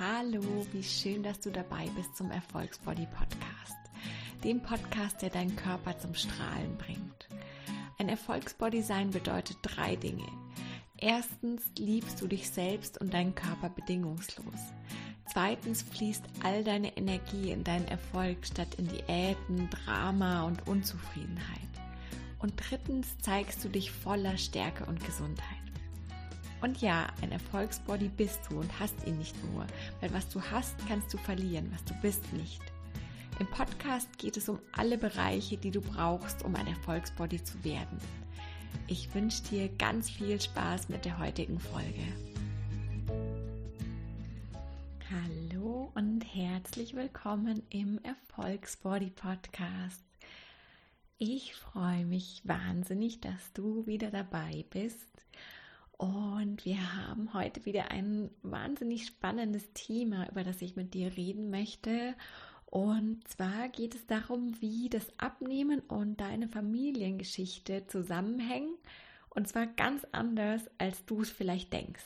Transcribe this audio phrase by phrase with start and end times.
[0.00, 3.78] Hallo, wie schön, dass du dabei bist zum Erfolgsbody Podcast,
[4.42, 7.28] dem Podcast, der deinen Körper zum Strahlen bringt.
[8.00, 10.26] Ein Erfolgsbody sein bedeutet drei Dinge.
[10.98, 14.72] Erstens liebst du dich selbst und deinen Körper bedingungslos.
[15.32, 21.60] Zweitens fließt all deine Energie in deinen Erfolg statt in Diäten, Drama und Unzufriedenheit.
[22.40, 25.53] Und drittens zeigst du dich voller Stärke und Gesundheit.
[26.64, 29.66] Und ja, ein Erfolgsbody bist du und hast ihn nicht nur,
[30.00, 32.62] weil was du hast, kannst du verlieren, was du bist nicht.
[33.38, 37.98] Im Podcast geht es um alle Bereiche, die du brauchst, um ein Erfolgsbody zu werden.
[38.86, 42.06] Ich wünsche dir ganz viel Spaß mit der heutigen Folge.
[45.10, 50.02] Hallo und herzlich willkommen im Erfolgsbody Podcast.
[51.18, 55.14] Ich freue mich wahnsinnig, dass du wieder dabei bist
[55.96, 61.50] und wir haben heute wieder ein wahnsinnig spannendes Thema, über das ich mit dir reden
[61.50, 62.14] möchte.
[62.66, 68.74] Und zwar geht es darum, wie das Abnehmen und deine Familiengeschichte zusammenhängen.
[69.30, 72.04] Und zwar ganz anders, als du es vielleicht denkst.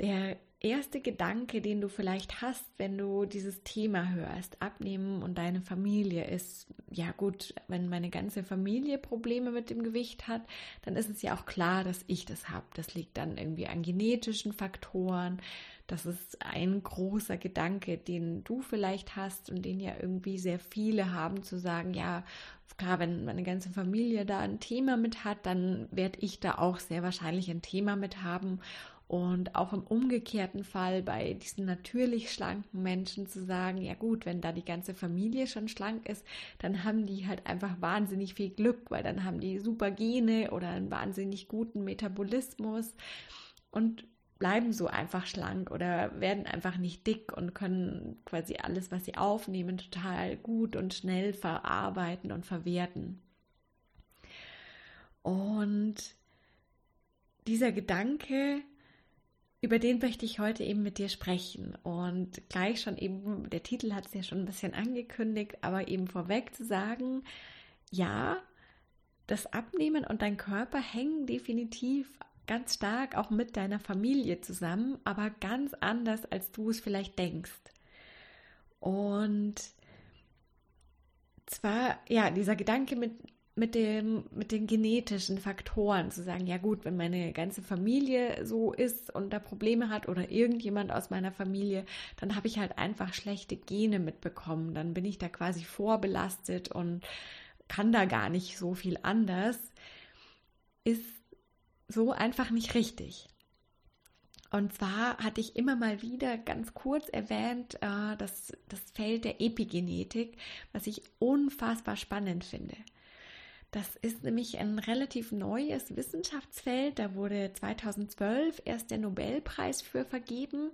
[0.00, 5.60] Der erste Gedanke, den du vielleicht hast, wenn du dieses Thema hörst, abnehmen und deine
[5.60, 10.42] Familie ist, ja gut, wenn meine ganze Familie Probleme mit dem Gewicht hat,
[10.82, 12.66] dann ist es ja auch klar, dass ich das habe.
[12.74, 15.40] Das liegt dann irgendwie an genetischen Faktoren.
[15.86, 21.12] Das ist ein großer Gedanke, den du vielleicht hast und den ja irgendwie sehr viele
[21.12, 22.24] haben, zu sagen, ja,
[22.76, 26.78] klar, wenn meine ganze Familie da ein Thema mit hat, dann werde ich da auch
[26.78, 28.60] sehr wahrscheinlich ein Thema mit haben.
[29.12, 34.40] Und auch im umgekehrten Fall bei diesen natürlich schlanken Menschen zu sagen, ja gut, wenn
[34.40, 36.24] da die ganze Familie schon schlank ist,
[36.60, 40.70] dann haben die halt einfach wahnsinnig viel Glück, weil dann haben die super Gene oder
[40.70, 42.94] einen wahnsinnig guten Metabolismus
[43.70, 44.06] und
[44.38, 49.18] bleiben so einfach schlank oder werden einfach nicht dick und können quasi alles, was sie
[49.18, 53.20] aufnehmen, total gut und schnell verarbeiten und verwerten.
[55.20, 55.96] Und
[57.46, 58.62] dieser Gedanke,
[59.62, 61.76] über den möchte ich heute eben mit dir sprechen.
[61.84, 66.08] Und gleich schon eben, der Titel hat es ja schon ein bisschen angekündigt, aber eben
[66.08, 67.22] vorweg zu sagen,
[67.90, 68.38] ja,
[69.28, 72.18] das Abnehmen und dein Körper hängen definitiv
[72.48, 77.52] ganz stark auch mit deiner Familie zusammen, aber ganz anders, als du es vielleicht denkst.
[78.80, 79.54] Und
[81.46, 83.12] zwar, ja, dieser Gedanke mit
[83.54, 88.72] mit, dem, mit den genetischen Faktoren zu sagen, ja gut, wenn meine ganze Familie so
[88.72, 91.84] ist und da Probleme hat oder irgendjemand aus meiner Familie,
[92.16, 94.74] dann habe ich halt einfach schlechte Gene mitbekommen.
[94.74, 97.02] Dann bin ich da quasi vorbelastet und
[97.68, 99.58] kann da gar nicht so viel anders.
[100.84, 101.04] Ist
[101.88, 103.28] so einfach nicht richtig.
[104.50, 109.40] Und zwar hatte ich immer mal wieder ganz kurz erwähnt, äh, das, das Feld der
[109.40, 110.36] Epigenetik,
[110.72, 112.76] was ich unfassbar spannend finde.
[113.72, 116.98] Das ist nämlich ein relativ neues Wissenschaftsfeld.
[116.98, 120.70] Da wurde 2012 erst der Nobelpreis für vergeben.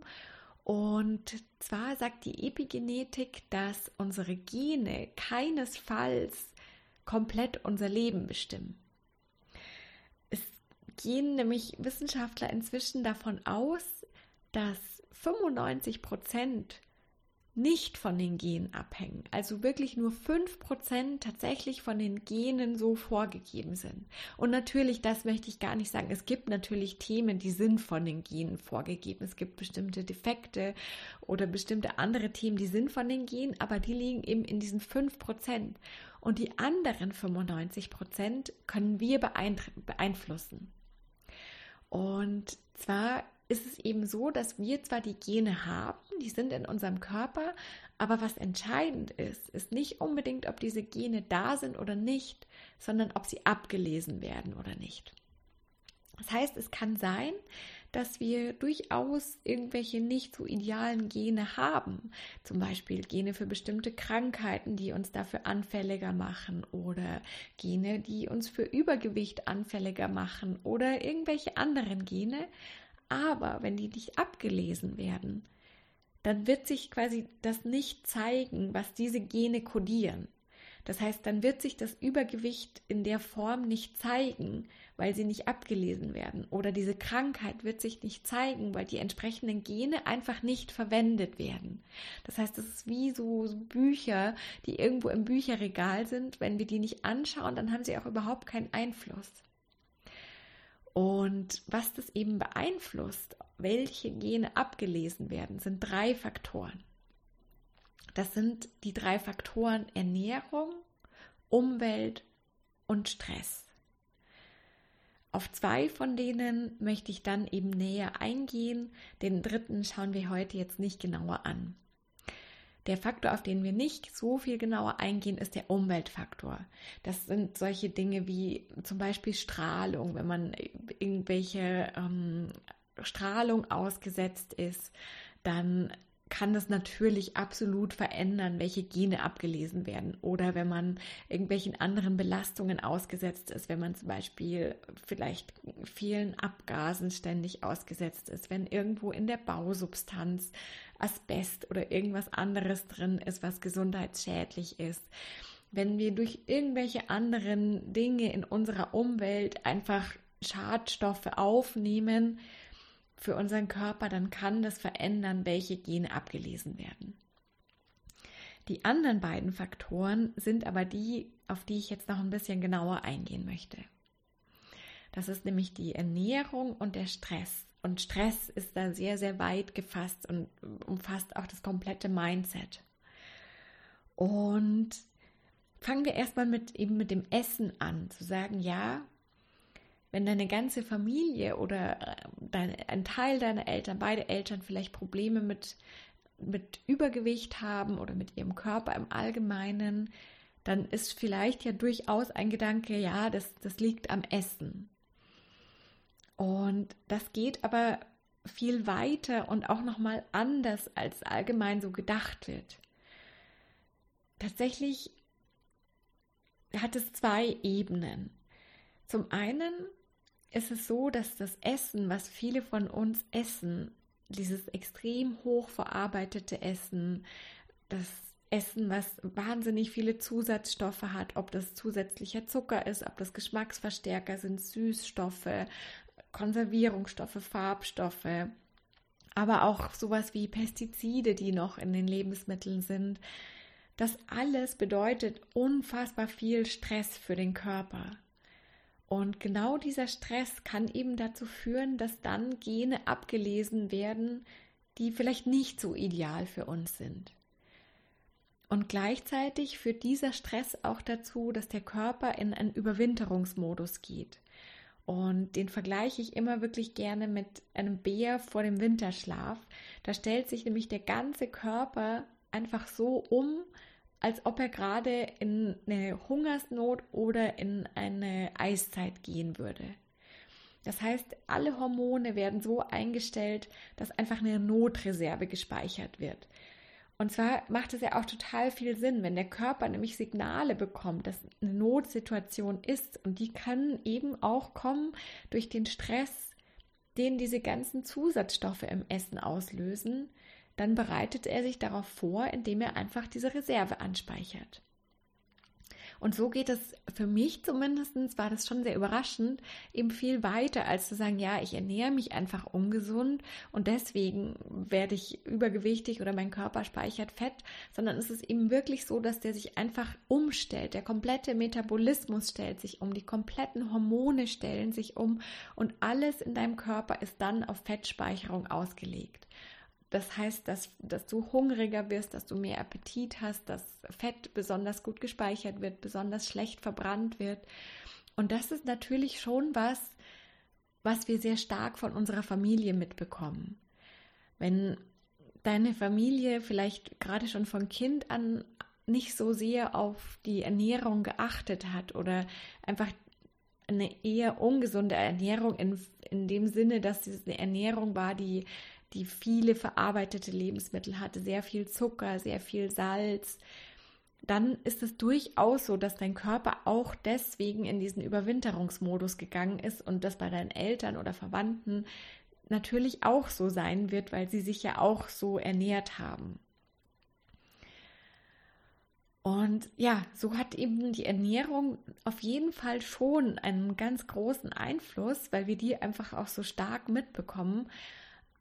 [0.64, 6.53] Und zwar sagt die Epigenetik, dass unsere Gene keinesfalls
[7.04, 8.76] komplett unser Leben bestimmen.
[10.28, 10.41] Es
[10.97, 14.04] gehen nämlich Wissenschaftler inzwischen davon aus,
[14.50, 14.78] dass
[15.12, 16.80] 95 Prozent
[17.58, 19.24] nicht von den Genen abhängen.
[19.30, 24.06] Also wirklich nur 5% tatsächlich von den Genen so vorgegeben sind.
[24.36, 26.08] Und natürlich, das möchte ich gar nicht sagen.
[26.10, 29.24] Es gibt natürlich Themen, die sind von den Genen vorgegeben.
[29.24, 30.74] Es gibt bestimmte Defekte
[31.20, 34.80] oder bestimmte andere Themen, die sind von den Genen, aber die liegen eben in diesen
[34.80, 35.74] 5%.
[36.20, 40.72] Und die anderen 95% können wir beeinflussen.
[41.88, 46.66] Und zwar ist es eben so, dass wir zwar die Gene haben, die sind in
[46.66, 47.54] unserem Körper,
[47.97, 52.47] aber was entscheidend ist, ist nicht unbedingt, ob diese Gene da sind oder nicht,
[52.78, 55.12] sondern ob sie abgelesen werden oder nicht.
[56.18, 57.33] Das heißt, es kann sein,
[57.92, 62.10] dass wir durchaus irgendwelche nicht so idealen Gene haben.
[62.42, 67.22] Zum Beispiel Gene für bestimmte Krankheiten, die uns dafür anfälliger machen oder
[67.56, 72.48] Gene, die uns für Übergewicht anfälliger machen oder irgendwelche anderen Gene.
[73.09, 75.47] Aber wenn die nicht abgelesen werden,
[76.22, 80.28] dann wird sich quasi das nicht zeigen, was diese Gene kodieren.
[80.89, 85.47] Das heißt, dann wird sich das Übergewicht in der Form nicht zeigen, weil sie nicht
[85.47, 86.47] abgelesen werden.
[86.49, 91.84] Oder diese Krankheit wird sich nicht zeigen, weil die entsprechenden Gene einfach nicht verwendet werden.
[92.25, 94.34] Das heißt, es ist wie so, Bücher,
[94.65, 96.41] die irgendwo im Bücherregal sind.
[96.41, 99.31] Wenn wir die nicht anschauen, dann haben sie auch überhaupt keinen Einfluss.
[100.94, 106.82] Und was das eben beeinflusst, welche Gene abgelesen werden, sind drei Faktoren.
[108.14, 110.72] Das sind die drei Faktoren Ernährung,
[111.48, 112.24] Umwelt
[112.86, 113.64] und Stress.
[115.30, 118.90] Auf zwei von denen möchte ich dann eben näher eingehen.
[119.22, 121.76] Den dritten schauen wir heute jetzt nicht genauer an.
[122.88, 126.58] Der Faktor, auf den wir nicht so viel genauer eingehen, ist der Umweltfaktor.
[127.02, 130.56] Das sind solche Dinge wie zum Beispiel Strahlung, wenn man
[130.98, 132.48] irgendwelche ähm,
[133.02, 134.90] Strahlung ausgesetzt ist,
[135.42, 135.92] dann
[136.28, 140.16] kann das natürlich absolut verändern, welche Gene abgelesen werden.
[140.21, 144.75] Oder wenn man irgendwelchen anderen Belastungen ausgesetzt ist, wenn man zum Beispiel
[145.07, 145.53] vielleicht
[145.84, 150.53] vielen Abgasen ständig ausgesetzt ist, wenn irgendwo in der Bausubstanz
[150.98, 155.03] Asbest oder irgendwas anderes drin ist, was gesundheitsschädlich ist.
[155.71, 162.39] Wenn wir durch irgendwelche anderen Dinge in unserer Umwelt einfach Schadstoffe aufnehmen,
[163.18, 167.16] für unseren Körper, dann kann das verändern, welche Gene abgelesen werden.
[168.68, 173.03] Die anderen beiden Faktoren sind aber die, auf die ich jetzt noch ein bisschen genauer
[173.03, 173.78] eingehen möchte.
[175.12, 177.66] Das ist nämlich die Ernährung und der Stress.
[177.82, 180.48] Und Stress ist da sehr, sehr weit gefasst und
[180.86, 182.82] umfasst auch das komplette Mindset.
[184.14, 184.91] Und
[185.80, 189.00] fangen wir erstmal mit eben mit dem Essen an, zu sagen, ja,
[190.10, 195.41] wenn deine ganze Familie oder äh, dein, ein Teil deiner Eltern, beide Eltern vielleicht Probleme
[195.41, 195.77] mit,
[196.39, 200.10] mit Übergewicht haben oder mit ihrem Körper im Allgemeinen,
[200.65, 204.89] dann ist vielleicht ja durchaus ein Gedanke, ja, das, das liegt am Essen.
[206.37, 207.99] Und das geht aber
[208.47, 212.78] viel weiter und auch nochmal anders, als allgemein so gedacht wird.
[214.39, 215.10] Tatsächlich
[216.77, 218.31] hat es zwei Ebenen.
[219.07, 219.72] Zum einen
[220.50, 223.91] ist es so, dass das Essen, was viele von uns essen,
[224.28, 227.24] dieses extrem hoch verarbeitete Essen,
[227.89, 228.06] das
[228.50, 234.60] Essen, was wahnsinnig viele Zusatzstoffe hat, ob das zusätzlicher Zucker ist, ob das Geschmacksverstärker sind,
[234.60, 235.66] Süßstoffe,
[236.33, 238.48] Konservierungsstoffe, Farbstoffe,
[239.34, 243.21] aber auch sowas wie Pestizide, die noch in den Lebensmitteln sind.
[243.97, 248.16] Das alles bedeutet unfassbar viel Stress für den Körper.
[249.09, 254.45] Und genau dieser Stress kann eben dazu führen, dass dann Gene abgelesen werden,
[254.99, 257.33] die vielleicht nicht so ideal für uns sind.
[258.69, 264.38] Und gleichzeitig führt dieser Stress auch dazu, dass der Körper in einen Überwinterungsmodus geht.
[265.07, 269.59] Und den vergleiche ich immer wirklich gerne mit einem Bär vor dem Winterschlaf.
[270.02, 273.64] Da stellt sich nämlich der ganze Körper einfach so um,
[274.20, 279.85] als ob er gerade in eine Hungersnot oder in eine Eiszeit gehen würde.
[280.85, 286.49] Das heißt, alle Hormone werden so eingestellt, dass einfach eine Notreserve gespeichert wird.
[287.20, 291.26] Und zwar macht es ja auch total viel Sinn, wenn der Körper nämlich Signale bekommt,
[291.26, 293.25] dass eine Notsituation ist.
[293.25, 295.12] Und die kann eben auch kommen
[295.50, 296.54] durch den Stress,
[297.16, 300.30] den diese ganzen Zusatzstoffe im Essen auslösen,
[300.78, 304.83] dann bereitet er sich darauf vor, indem er einfach diese Reserve anspeichert.
[306.21, 310.87] Und so geht es für mich zumindest, war das schon sehr überraschend, eben viel weiter,
[310.87, 316.33] als zu sagen, ja, ich ernähre mich einfach ungesund und deswegen werde ich übergewichtig oder
[316.33, 317.55] mein Körper speichert Fett,
[317.93, 320.95] sondern es ist eben wirklich so, dass der sich einfach umstellt.
[320.95, 325.41] Der komplette Metabolismus stellt sich um, die kompletten Hormone stellen sich um
[325.76, 329.47] und alles in deinem Körper ist dann auf Fettspeicherung ausgelegt.
[330.11, 335.03] Das heißt, dass, dass du hungriger wirst, dass du mehr Appetit hast, dass Fett besonders
[335.03, 337.59] gut gespeichert wird, besonders schlecht verbrannt wird.
[338.37, 340.00] Und das ist natürlich schon was,
[341.03, 343.79] was wir sehr stark von unserer Familie mitbekommen.
[344.59, 344.97] Wenn
[345.62, 348.65] deine Familie vielleicht gerade schon von Kind an
[349.07, 352.47] nicht so sehr auf die Ernährung geachtet hat oder
[352.83, 353.09] einfach
[353.87, 355.99] eine eher ungesunde Ernährung in,
[356.31, 358.67] in dem Sinne, dass es eine Ernährung war, die
[359.12, 363.59] die viele verarbeitete Lebensmittel hatte, sehr viel Zucker, sehr viel Salz,
[364.43, 370.00] dann ist es durchaus so, dass dein Körper auch deswegen in diesen Überwinterungsmodus gegangen ist
[370.00, 372.07] und das bei deinen Eltern oder Verwandten
[372.69, 376.59] natürlich auch so sein wird, weil sie sich ja auch so ernährt haben.
[379.43, 385.53] Und ja, so hat eben die Ernährung auf jeden Fall schon einen ganz großen Einfluss,
[385.53, 387.88] weil wir die einfach auch so stark mitbekommen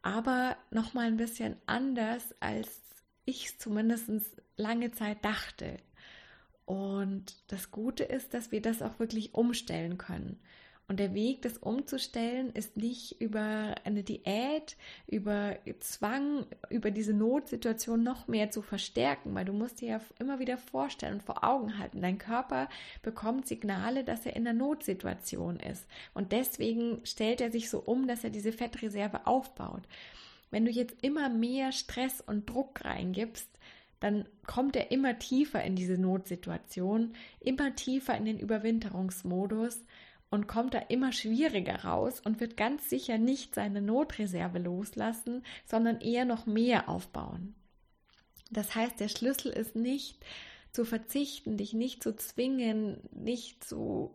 [0.08, 2.82] aber noch mal ein bisschen anders, als
[3.26, 4.10] ich zumindest
[4.56, 5.80] lange Zeit dachte.
[6.66, 10.40] Und das Gute ist, dass wir das auch wirklich umstellen können.
[10.89, 18.03] Und der Weg, das umzustellen, ist nicht über eine Diät, über Zwang, über diese Notsituation
[18.03, 21.77] noch mehr zu verstärken, weil du musst dir ja immer wieder vorstellen und vor Augen
[21.77, 22.70] halten, dein Körper
[23.01, 25.86] bekommt Signale, dass er in einer Notsituation ist.
[26.13, 29.84] Und deswegen stellt er sich so um, dass er diese Fettreserve aufbaut.
[30.51, 33.50] Wenn du jetzt immer mehr Stress und Druck reingibst,
[34.00, 39.82] dann kommt er immer tiefer in diese Notsituation, immer tiefer in den Überwinterungsmodus
[40.29, 46.01] und kommt da immer schwieriger raus und wird ganz sicher nicht seine Notreserve loslassen, sondern
[46.01, 47.55] eher noch mehr aufbauen.
[48.51, 50.24] Das heißt, der Schlüssel ist nicht
[50.72, 54.12] zu verzichten, dich nicht zu zwingen, nicht zu,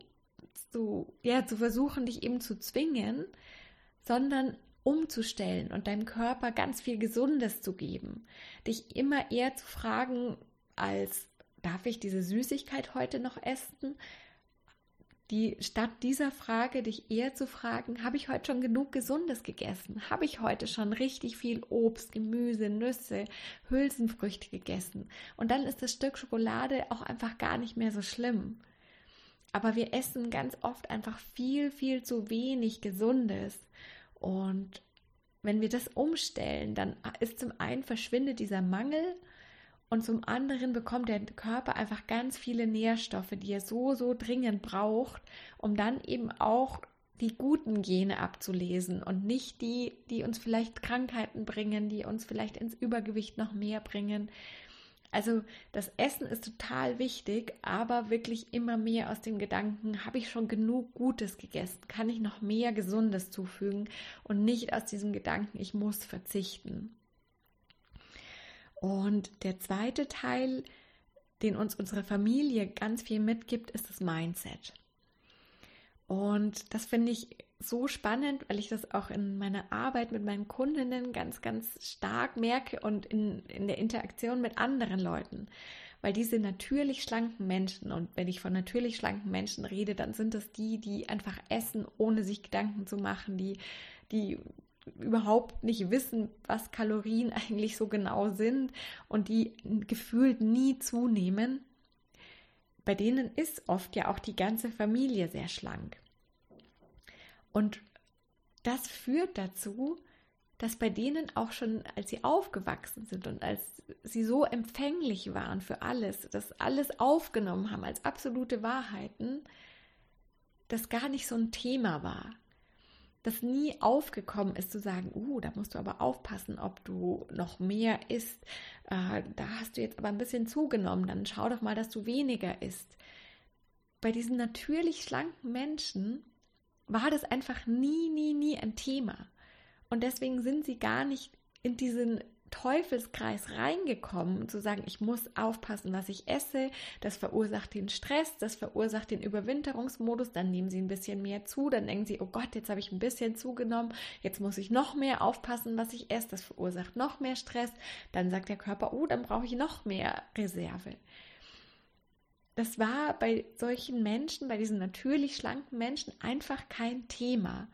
[0.71, 3.25] zu, ja, zu versuchen, dich eben zu zwingen,
[4.03, 8.25] sondern umzustellen und deinem Körper ganz viel Gesundes zu geben.
[8.67, 10.37] Dich immer eher zu fragen,
[10.75, 11.27] als
[11.61, 13.95] darf ich diese Süßigkeit heute noch essen?
[15.33, 20.07] Die statt dieser Frage dich eher zu fragen, habe ich heute schon genug Gesundes gegessen?
[20.11, 23.25] Habe ich heute schon richtig viel Obst, Gemüse, Nüsse,
[23.67, 25.09] Hülsenfrüchte gegessen?
[25.35, 28.59] Und dann ist das Stück Schokolade auch einfach gar nicht mehr so schlimm.
[29.53, 33.57] Aber wir essen ganz oft einfach viel, viel zu wenig Gesundes.
[34.13, 34.83] Und
[35.41, 39.15] wenn wir das umstellen, dann ist zum einen verschwindet dieser Mangel
[39.93, 44.63] und zum anderen bekommt der Körper einfach ganz viele Nährstoffe, die er so, so dringend
[44.63, 45.21] braucht,
[45.59, 46.81] um dann eben auch
[47.21, 52.57] die guten Gene abzulesen und nicht die, die uns vielleicht Krankheiten bringen, die uns vielleicht
[52.57, 54.31] ins Übergewicht noch mehr bringen.
[55.11, 60.31] Also das Essen ist total wichtig, aber wirklich immer mehr aus dem Gedanken, habe ich
[60.31, 61.81] schon genug Gutes gegessen?
[61.87, 63.87] Kann ich noch mehr Gesundes zufügen?
[64.23, 66.95] Und nicht aus diesem Gedanken, ich muss verzichten.
[68.83, 70.65] Und der zweite Teil,
[71.41, 74.73] den uns unsere Familie ganz viel mitgibt, ist das Mindset.
[76.05, 80.49] Und das finde ich so spannend, weil ich das auch in meiner Arbeit mit meinen
[80.49, 85.47] Kundinnen ganz, ganz stark merke und in, in der Interaktion mit anderen Leuten.
[86.01, 90.33] Weil diese natürlich schlanken Menschen, und wenn ich von natürlich schlanken Menschen rede, dann sind
[90.33, 93.59] das die, die einfach essen, ohne sich Gedanken zu machen, die,
[94.11, 94.39] die
[94.99, 98.71] überhaupt nicht wissen, was Kalorien eigentlich so genau sind
[99.07, 99.55] und die
[99.87, 101.63] gefühlt nie zunehmen,
[102.85, 105.97] bei denen ist oft ja auch die ganze Familie sehr schlank.
[107.53, 107.81] Und
[108.63, 109.97] das führt dazu,
[110.57, 113.61] dass bei denen auch schon, als sie aufgewachsen sind und als
[114.03, 119.43] sie so empfänglich waren für alles, das alles aufgenommen haben als absolute Wahrheiten,
[120.67, 122.29] das gar nicht so ein Thema war
[123.23, 127.59] das nie aufgekommen ist, zu sagen, uh, da musst du aber aufpassen, ob du noch
[127.59, 128.43] mehr isst.
[128.89, 132.05] Äh, da hast du jetzt aber ein bisschen zugenommen, dann schau doch mal, dass du
[132.05, 132.97] weniger isst.
[134.01, 136.23] Bei diesen natürlich schlanken Menschen
[136.87, 139.15] war das einfach nie, nie, nie ein Thema.
[139.89, 142.21] Und deswegen sind sie gar nicht in diesen
[142.53, 146.69] Teufelskreis reingekommen, zu sagen, ich muss aufpassen, was ich esse.
[147.01, 150.31] Das verursacht den Stress, das verursacht den Überwinterungsmodus.
[150.31, 152.91] Dann nehmen sie ein bisschen mehr zu, dann denken sie, oh Gott, jetzt habe ich
[152.91, 153.91] ein bisschen zugenommen,
[154.21, 156.27] jetzt muss ich noch mehr aufpassen, was ich esse.
[156.27, 157.71] Das verursacht noch mehr Stress.
[158.11, 160.95] Dann sagt der Körper, oh, dann brauche ich noch mehr Reserve.
[162.53, 167.67] Das war bei solchen Menschen, bei diesen natürlich schlanken Menschen einfach kein Thema.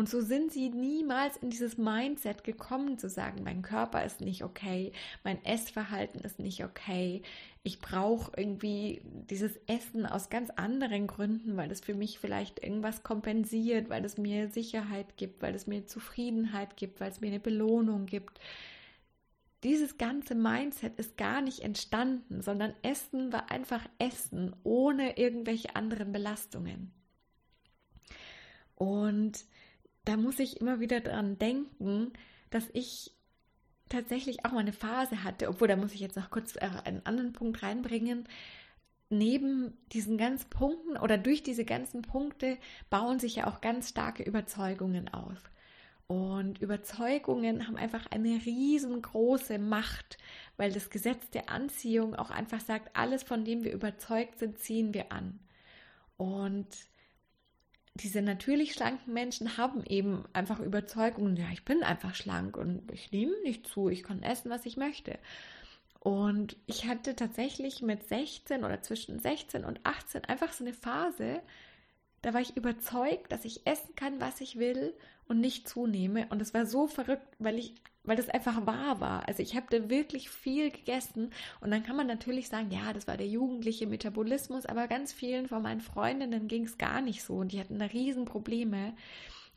[0.00, 4.42] Und so sind sie niemals in dieses Mindset gekommen, zu sagen, mein Körper ist nicht
[4.42, 4.92] okay,
[5.24, 7.20] mein Essverhalten ist nicht okay,
[7.64, 13.02] ich brauche irgendwie dieses Essen aus ganz anderen Gründen, weil es für mich vielleicht irgendwas
[13.02, 17.38] kompensiert, weil es mir Sicherheit gibt, weil es mir Zufriedenheit gibt, weil es mir eine
[17.38, 18.40] Belohnung gibt.
[19.64, 26.10] Dieses ganze Mindset ist gar nicht entstanden, sondern Essen war einfach Essen ohne irgendwelche anderen
[26.10, 26.90] Belastungen.
[28.76, 29.44] Und
[30.04, 32.12] da muss ich immer wieder dran denken,
[32.50, 33.12] dass ich
[33.88, 37.04] tatsächlich auch mal eine Phase hatte, obwohl da muss ich jetzt noch kurz äh, einen
[37.04, 38.28] anderen Punkt reinbringen.
[39.10, 44.22] Neben diesen ganzen Punkten oder durch diese ganzen Punkte bauen sich ja auch ganz starke
[44.22, 45.50] Überzeugungen auf.
[46.06, 50.18] Und Überzeugungen haben einfach eine riesengroße Macht,
[50.56, 54.92] weil das Gesetz der Anziehung auch einfach sagt, alles, von dem wir überzeugt sind, ziehen
[54.94, 55.38] wir an.
[56.16, 56.66] Und
[57.94, 63.10] diese natürlich schlanken Menschen haben eben einfach Überzeugungen, ja, ich bin einfach schlank und ich
[63.12, 65.18] nehme nicht zu, ich kann essen, was ich möchte.
[65.98, 71.42] Und ich hatte tatsächlich mit 16 oder zwischen 16 und 18 einfach so eine Phase,
[72.22, 74.94] da war ich überzeugt, dass ich essen kann, was ich will
[75.28, 76.26] und nicht zunehme.
[76.30, 77.74] Und es war so verrückt, weil ich,
[78.04, 79.28] weil das einfach wahr war.
[79.28, 81.30] Also ich habe da wirklich viel gegessen.
[81.60, 85.48] Und dann kann man natürlich sagen, ja, das war der jugendliche Metabolismus, aber ganz vielen
[85.48, 88.94] von meinen Freundinnen ging es gar nicht so und die hatten da Riesenprobleme.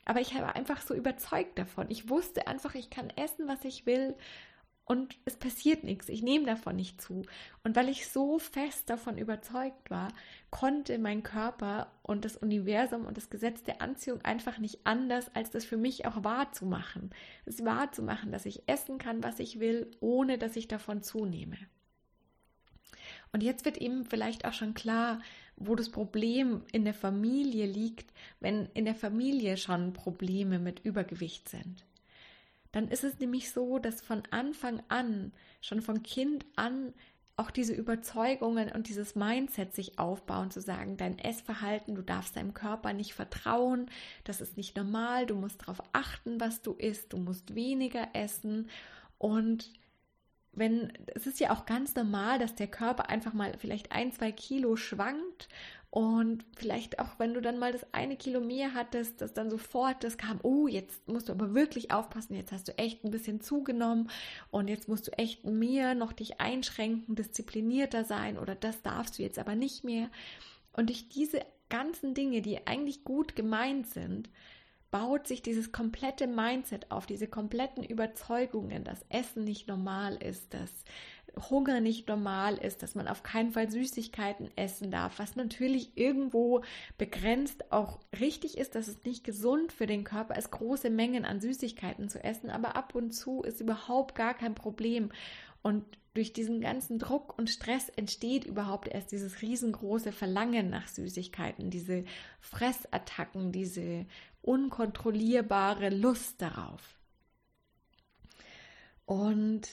[0.05, 1.87] Aber ich war einfach so überzeugt davon.
[1.89, 4.15] Ich wusste einfach, ich kann essen, was ich will
[4.85, 7.23] und es passiert nichts, ich nehme davon nicht zu.
[7.63, 10.09] Und weil ich so fest davon überzeugt war,
[10.49, 15.51] konnte mein Körper und das Universum und das Gesetz der Anziehung einfach nicht anders, als
[15.51, 17.11] das für mich auch wahrzumachen.
[17.45, 21.57] Es wahrzumachen, dass ich essen kann, was ich will, ohne dass ich davon zunehme.
[23.31, 25.21] Und jetzt wird eben vielleicht auch schon klar,
[25.55, 28.11] wo das Problem in der Familie liegt,
[28.41, 31.85] wenn in der Familie schon Probleme mit Übergewicht sind
[32.73, 36.93] dann ist es nämlich so, dass von Anfang an, schon von Kind an,
[37.35, 42.53] auch diese Überzeugungen und dieses Mindset sich aufbauen, zu sagen, dein Essverhalten, du darfst deinem
[42.53, 43.89] Körper nicht vertrauen,
[44.23, 48.69] das ist nicht normal, du musst darauf achten, was du isst, du musst weniger essen.
[49.17, 49.71] Und
[50.51, 54.31] wenn, es ist ja auch ganz normal, dass der Körper einfach mal vielleicht ein, zwei
[54.31, 55.47] Kilo schwankt
[55.93, 60.03] und vielleicht auch, wenn du dann mal das eine Kilo mehr hattest, dass dann sofort
[60.03, 63.41] das kam, oh, jetzt musst du aber wirklich aufpassen, jetzt hast du echt ein bisschen
[63.41, 64.09] zugenommen
[64.49, 69.21] und jetzt musst du echt mehr noch dich einschränken, disziplinierter sein oder das darfst du
[69.21, 70.09] jetzt aber nicht mehr.
[70.75, 74.31] Und durch diese ganzen Dinge, die eigentlich gut gemeint sind,
[74.93, 80.69] baut sich dieses komplette Mindset auf, diese kompletten Überzeugungen, dass Essen nicht normal ist, dass
[81.49, 86.61] Hunger nicht normal ist, dass man auf keinen Fall Süßigkeiten essen darf, was natürlich irgendwo
[86.99, 91.41] begrenzt auch richtig ist, dass es nicht gesund für den Körper ist, große Mengen an
[91.41, 95.09] Süßigkeiten zu essen, aber ab und zu ist überhaupt gar kein Problem.
[95.63, 95.83] Und
[96.13, 102.05] durch diesen ganzen Druck und Stress entsteht überhaupt erst dieses riesengroße Verlangen nach Süßigkeiten, diese
[102.39, 104.05] Fressattacken, diese
[104.43, 106.99] unkontrollierbare Lust darauf.
[109.05, 109.67] Und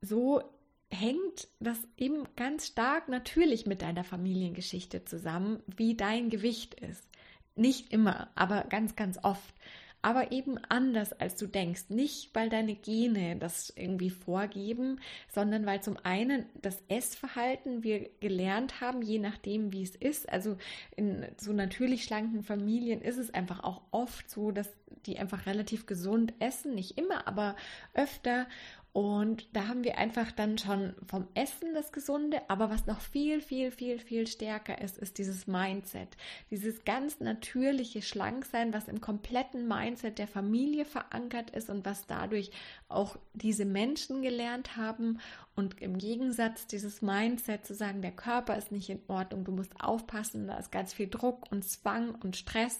[0.00, 0.42] so
[0.90, 7.08] hängt das eben ganz stark natürlich mit deiner Familiengeschichte zusammen, wie dein Gewicht ist.
[7.54, 9.54] Nicht immer, aber ganz, ganz oft
[10.02, 11.84] aber eben anders, als du denkst.
[11.88, 15.00] Nicht, weil deine Gene das irgendwie vorgeben,
[15.32, 20.28] sondern weil zum einen das Essverhalten wir gelernt haben, je nachdem, wie es ist.
[20.28, 20.56] Also
[20.96, 24.68] in so natürlich schlanken Familien ist es einfach auch oft so, dass
[25.06, 26.74] die einfach relativ gesund essen.
[26.74, 27.56] Nicht immer, aber
[27.94, 28.46] öfter.
[28.94, 33.40] Und da haben wir einfach dann schon vom Essen das Gesunde, aber was noch viel,
[33.40, 36.14] viel, viel, viel stärker ist, ist dieses Mindset.
[36.50, 42.50] Dieses ganz natürliche Schlanksein, was im kompletten Mindset der Familie verankert ist und was dadurch
[42.90, 45.20] auch diese Menschen gelernt haben.
[45.56, 49.72] Und im Gegensatz dieses Mindset zu sagen, der Körper ist nicht in Ordnung, du musst
[49.80, 52.78] aufpassen, da ist ganz viel Druck und Zwang und Stress.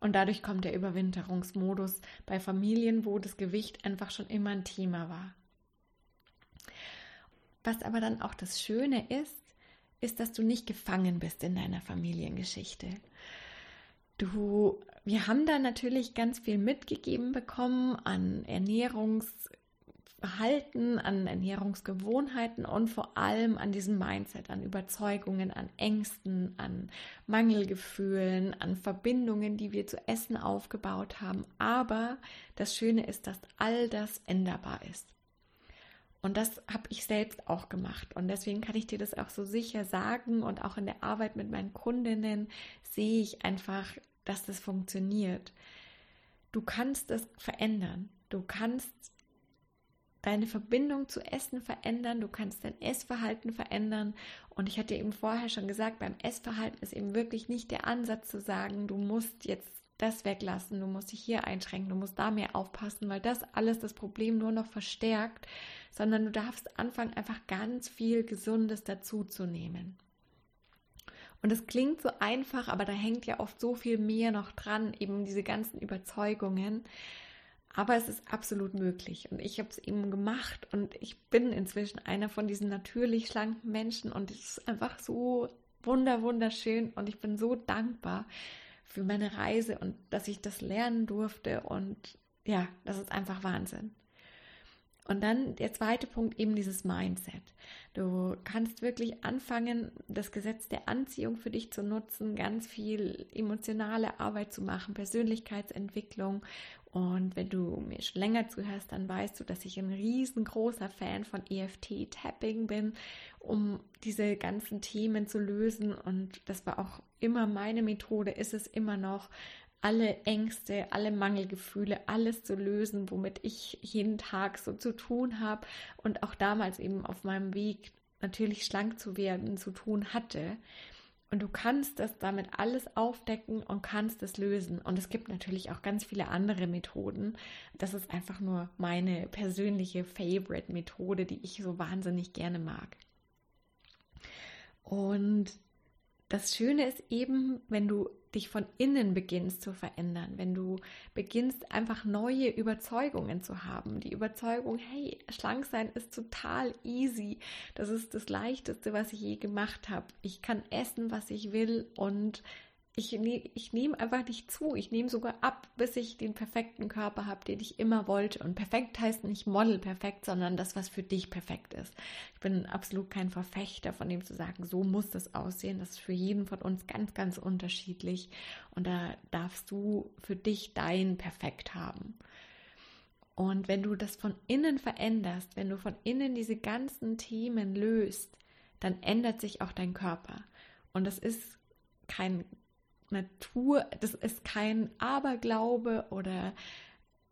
[0.00, 5.08] Und dadurch kommt der Überwinterungsmodus bei Familien, wo das Gewicht einfach schon immer ein Thema
[5.08, 5.32] war.
[7.64, 9.34] Was aber dann auch das Schöne ist,
[10.00, 12.88] ist, dass du nicht gefangen bist in deiner Familiengeschichte.
[14.18, 23.16] Du, wir haben da natürlich ganz viel mitgegeben bekommen an Ernährungsverhalten, an Ernährungsgewohnheiten und vor
[23.16, 26.90] allem an diesem Mindset, an Überzeugungen, an Ängsten, an
[27.26, 31.44] Mangelgefühlen, an Verbindungen, die wir zu Essen aufgebaut haben.
[31.58, 32.18] Aber
[32.54, 35.14] das Schöne ist, dass all das änderbar ist.
[36.24, 38.16] Und das habe ich selbst auch gemacht.
[38.16, 40.42] Und deswegen kann ich dir das auch so sicher sagen.
[40.42, 42.48] Und auch in der Arbeit mit meinen Kundinnen
[42.82, 45.52] sehe ich einfach, dass das funktioniert.
[46.50, 48.08] Du kannst es verändern.
[48.30, 48.90] Du kannst
[50.22, 54.14] deine Verbindung zu Essen verändern, du kannst dein Essverhalten verändern.
[54.48, 58.28] Und ich hatte eben vorher schon gesagt, beim Essverhalten ist eben wirklich nicht der Ansatz
[58.28, 62.30] zu sagen, du musst jetzt das weglassen, du musst dich hier einschränken, du musst da
[62.30, 65.46] mehr aufpassen, weil das alles das Problem nur noch verstärkt,
[65.92, 69.96] sondern du darfst anfangen, einfach ganz viel Gesundes dazuzunehmen.
[71.42, 74.94] Und es klingt so einfach, aber da hängt ja oft so viel mehr noch dran,
[74.98, 76.84] eben diese ganzen Überzeugungen.
[77.74, 79.30] Aber es ist absolut möglich.
[79.30, 83.70] Und ich habe es eben gemacht und ich bin inzwischen einer von diesen natürlich schlanken
[83.70, 85.48] Menschen und es ist einfach so
[85.82, 88.26] wunder, wunderschön und ich bin so dankbar,
[88.84, 91.62] für meine Reise und dass ich das lernen durfte.
[91.62, 93.94] Und ja, das ist einfach Wahnsinn.
[95.06, 97.42] Und dann der zweite Punkt, eben dieses Mindset.
[97.92, 104.18] Du kannst wirklich anfangen, das Gesetz der Anziehung für dich zu nutzen, ganz viel emotionale
[104.18, 106.42] Arbeit zu machen, Persönlichkeitsentwicklung.
[106.90, 111.24] Und wenn du mir schon länger zuhörst, dann weißt du, dass ich ein riesengroßer Fan
[111.24, 112.94] von EFT-Tapping bin,
[113.40, 115.92] um diese ganzen Themen zu lösen.
[115.92, 119.30] Und das war auch immer meine Methode, ist es immer noch,
[119.80, 125.66] alle Ängste, alle Mangelgefühle, alles zu lösen, womit ich jeden Tag so zu tun habe
[125.98, 130.56] und auch damals eben auf meinem Weg natürlich schlank zu werden zu tun hatte.
[131.30, 134.78] Und du kannst das damit alles aufdecken und kannst es lösen.
[134.78, 137.36] Und es gibt natürlich auch ganz viele andere Methoden.
[137.76, 142.96] Das ist einfach nur meine persönliche Favorite-Methode, die ich so wahnsinnig gerne mag.
[144.84, 145.52] Und
[146.34, 150.80] das Schöne ist eben, wenn du dich von innen beginnst zu verändern, wenn du
[151.14, 154.00] beginnst einfach neue Überzeugungen zu haben.
[154.00, 157.38] Die Überzeugung, hey, schlank sein ist total easy.
[157.76, 160.06] Das ist das leichteste, was ich je gemacht habe.
[160.22, 162.42] Ich kann essen, was ich will und
[162.96, 164.76] ich, ne, ich nehme einfach nicht zu.
[164.76, 168.38] Ich nehme sogar ab, bis ich den perfekten Körper habe, den ich immer wollte.
[168.38, 171.92] Und perfekt heißt nicht Model perfekt, sondern das, was für dich perfekt ist.
[172.34, 175.80] Ich bin absolut kein Verfechter von dem zu sagen, so muss das aussehen.
[175.80, 178.28] Das ist für jeden von uns ganz, ganz unterschiedlich.
[178.70, 182.16] Und da darfst du für dich dein Perfekt haben.
[183.34, 188.30] Und wenn du das von innen veränderst, wenn du von innen diese ganzen Themen löst,
[188.78, 190.44] dann ändert sich auch dein Körper.
[190.92, 191.58] Und das ist
[192.06, 192.44] kein
[193.14, 196.52] Natur, das ist kein Aberglaube oder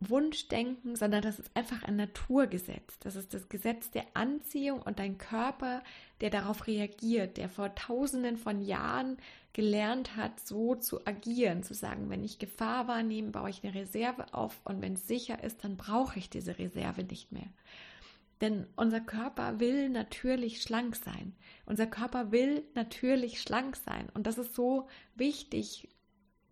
[0.09, 2.99] Wunschdenken, sondern das ist einfach ein Naturgesetz.
[2.99, 5.83] Das ist das Gesetz der Anziehung und dein Körper,
[6.21, 9.17] der darauf reagiert, der vor tausenden von Jahren
[9.53, 14.33] gelernt hat, so zu agieren, zu sagen, wenn ich Gefahr wahrnehme, baue ich eine Reserve
[14.33, 17.47] auf und wenn es sicher ist, dann brauche ich diese Reserve nicht mehr.
[18.43, 21.33] Denn unser Körper will natürlich schlank sein.
[21.65, 24.09] Unser Körper will natürlich schlank sein.
[24.13, 25.87] Und das ist so wichtig,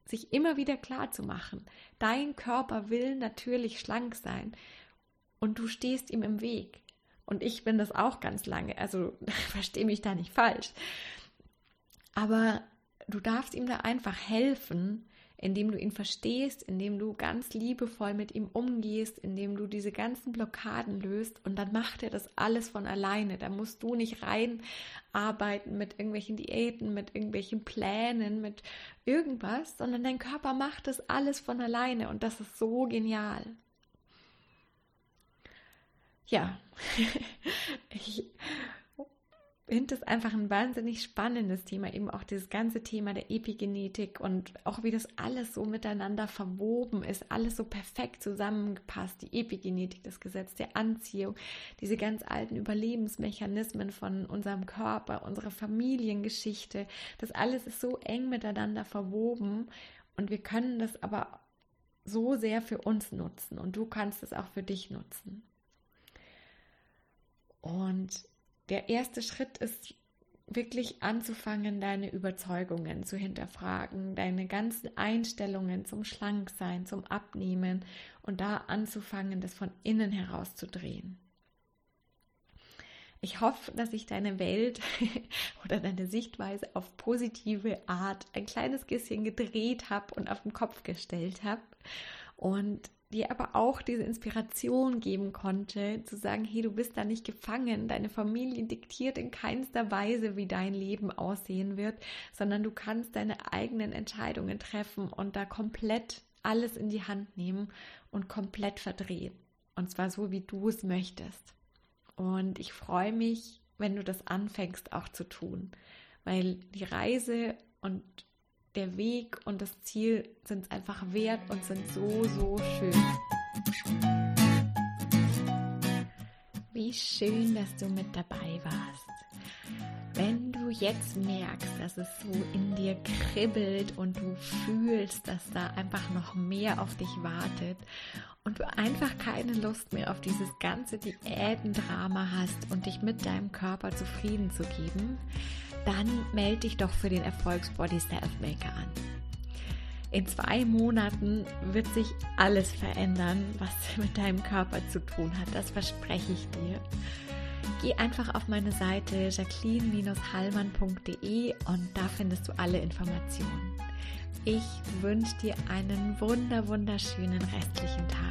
[0.06, 1.66] sich immer wieder klar zu machen.
[2.00, 4.56] Dein Körper will natürlich schlank sein.
[5.42, 6.82] Und du stehst ihm im Weg.
[7.26, 8.78] Und ich bin das auch ganz lange.
[8.78, 9.18] Also
[9.50, 10.72] verstehe mich da nicht falsch.
[12.16, 12.64] Aber
[13.10, 15.10] du darfst ihm da einfach helfen,
[15.42, 20.32] indem du ihn verstehst, indem du ganz liebevoll mit ihm umgehst, indem du diese ganzen
[20.32, 23.40] Blockaden löst und dann macht er das alles von alleine.
[23.40, 28.62] Da musst du nicht reinarbeiten mit irgendwelchen Diäten, mit irgendwelchen Plänen, mit
[29.04, 33.44] irgendwas, sondern dein Körper macht das alles von alleine und das ist so genial.
[36.28, 36.60] Ja,
[37.90, 38.32] ich
[39.72, 44.52] finde es einfach ein wahnsinnig spannendes Thema, eben auch dieses ganze Thema der Epigenetik und
[44.66, 50.20] auch wie das alles so miteinander verwoben ist, alles so perfekt zusammengepasst, die Epigenetik, das
[50.20, 51.38] Gesetz der Anziehung,
[51.80, 56.86] diese ganz alten Überlebensmechanismen von unserem Körper, unsere Familiengeschichte,
[57.20, 59.70] das alles ist so eng miteinander verwoben
[60.18, 61.40] und wir können das aber
[62.04, 65.44] so sehr für uns nutzen und du kannst es auch für dich nutzen.
[67.62, 68.26] Und
[68.72, 69.94] der erste Schritt ist
[70.48, 77.84] wirklich anzufangen, deine Überzeugungen zu hinterfragen, deine ganzen Einstellungen zum Schlanksein, zum Abnehmen
[78.22, 81.20] und da anzufangen, das von innen heraus zu drehen.
[83.20, 84.80] Ich hoffe, dass ich deine Welt
[85.66, 90.84] oder deine Sichtweise auf positive Art ein kleines bisschen gedreht habe und auf den Kopf
[90.84, 91.62] gestellt habe.
[92.38, 97.26] Und dir aber auch diese Inspiration geben konnte, zu sagen, hey, du bist da nicht
[97.26, 101.96] gefangen, deine Familie diktiert in keinster Weise, wie dein Leben aussehen wird,
[102.34, 107.70] sondern du kannst deine eigenen Entscheidungen treffen und da komplett alles in die Hand nehmen
[108.10, 109.34] und komplett verdrehen.
[109.76, 111.54] Und zwar so, wie du es möchtest.
[112.16, 115.72] Und ich freue mich, wenn du das anfängst auch zu tun,
[116.24, 118.04] weil die Reise und
[118.76, 122.94] der Weg und das Ziel sind es einfach wert und sind so, so schön.
[126.74, 129.08] Wie schön, dass du mit dabei warst.
[130.14, 132.96] Wenn du jetzt merkst, dass es so in dir
[133.34, 137.78] kribbelt und du fühlst, dass da einfach noch mehr auf dich wartet
[138.44, 143.52] und du einfach keine Lust mehr auf dieses ganze Diätendrama hast und dich mit deinem
[143.52, 145.18] Körper zufrieden zu geben,
[145.86, 148.88] dann melde dich doch für den Erfolgsbody Self-Maker an.
[150.12, 155.48] In zwei Monaten wird sich alles verändern, was mit deinem Körper zu tun hat.
[155.54, 156.82] Das verspreche ich dir.
[157.82, 163.74] Geh einfach auf meine Seite jacqueline-hallmann.de und da findest du alle Informationen.
[164.46, 164.64] Ich
[165.02, 168.22] wünsche dir einen wunder wunderschönen restlichen Tag.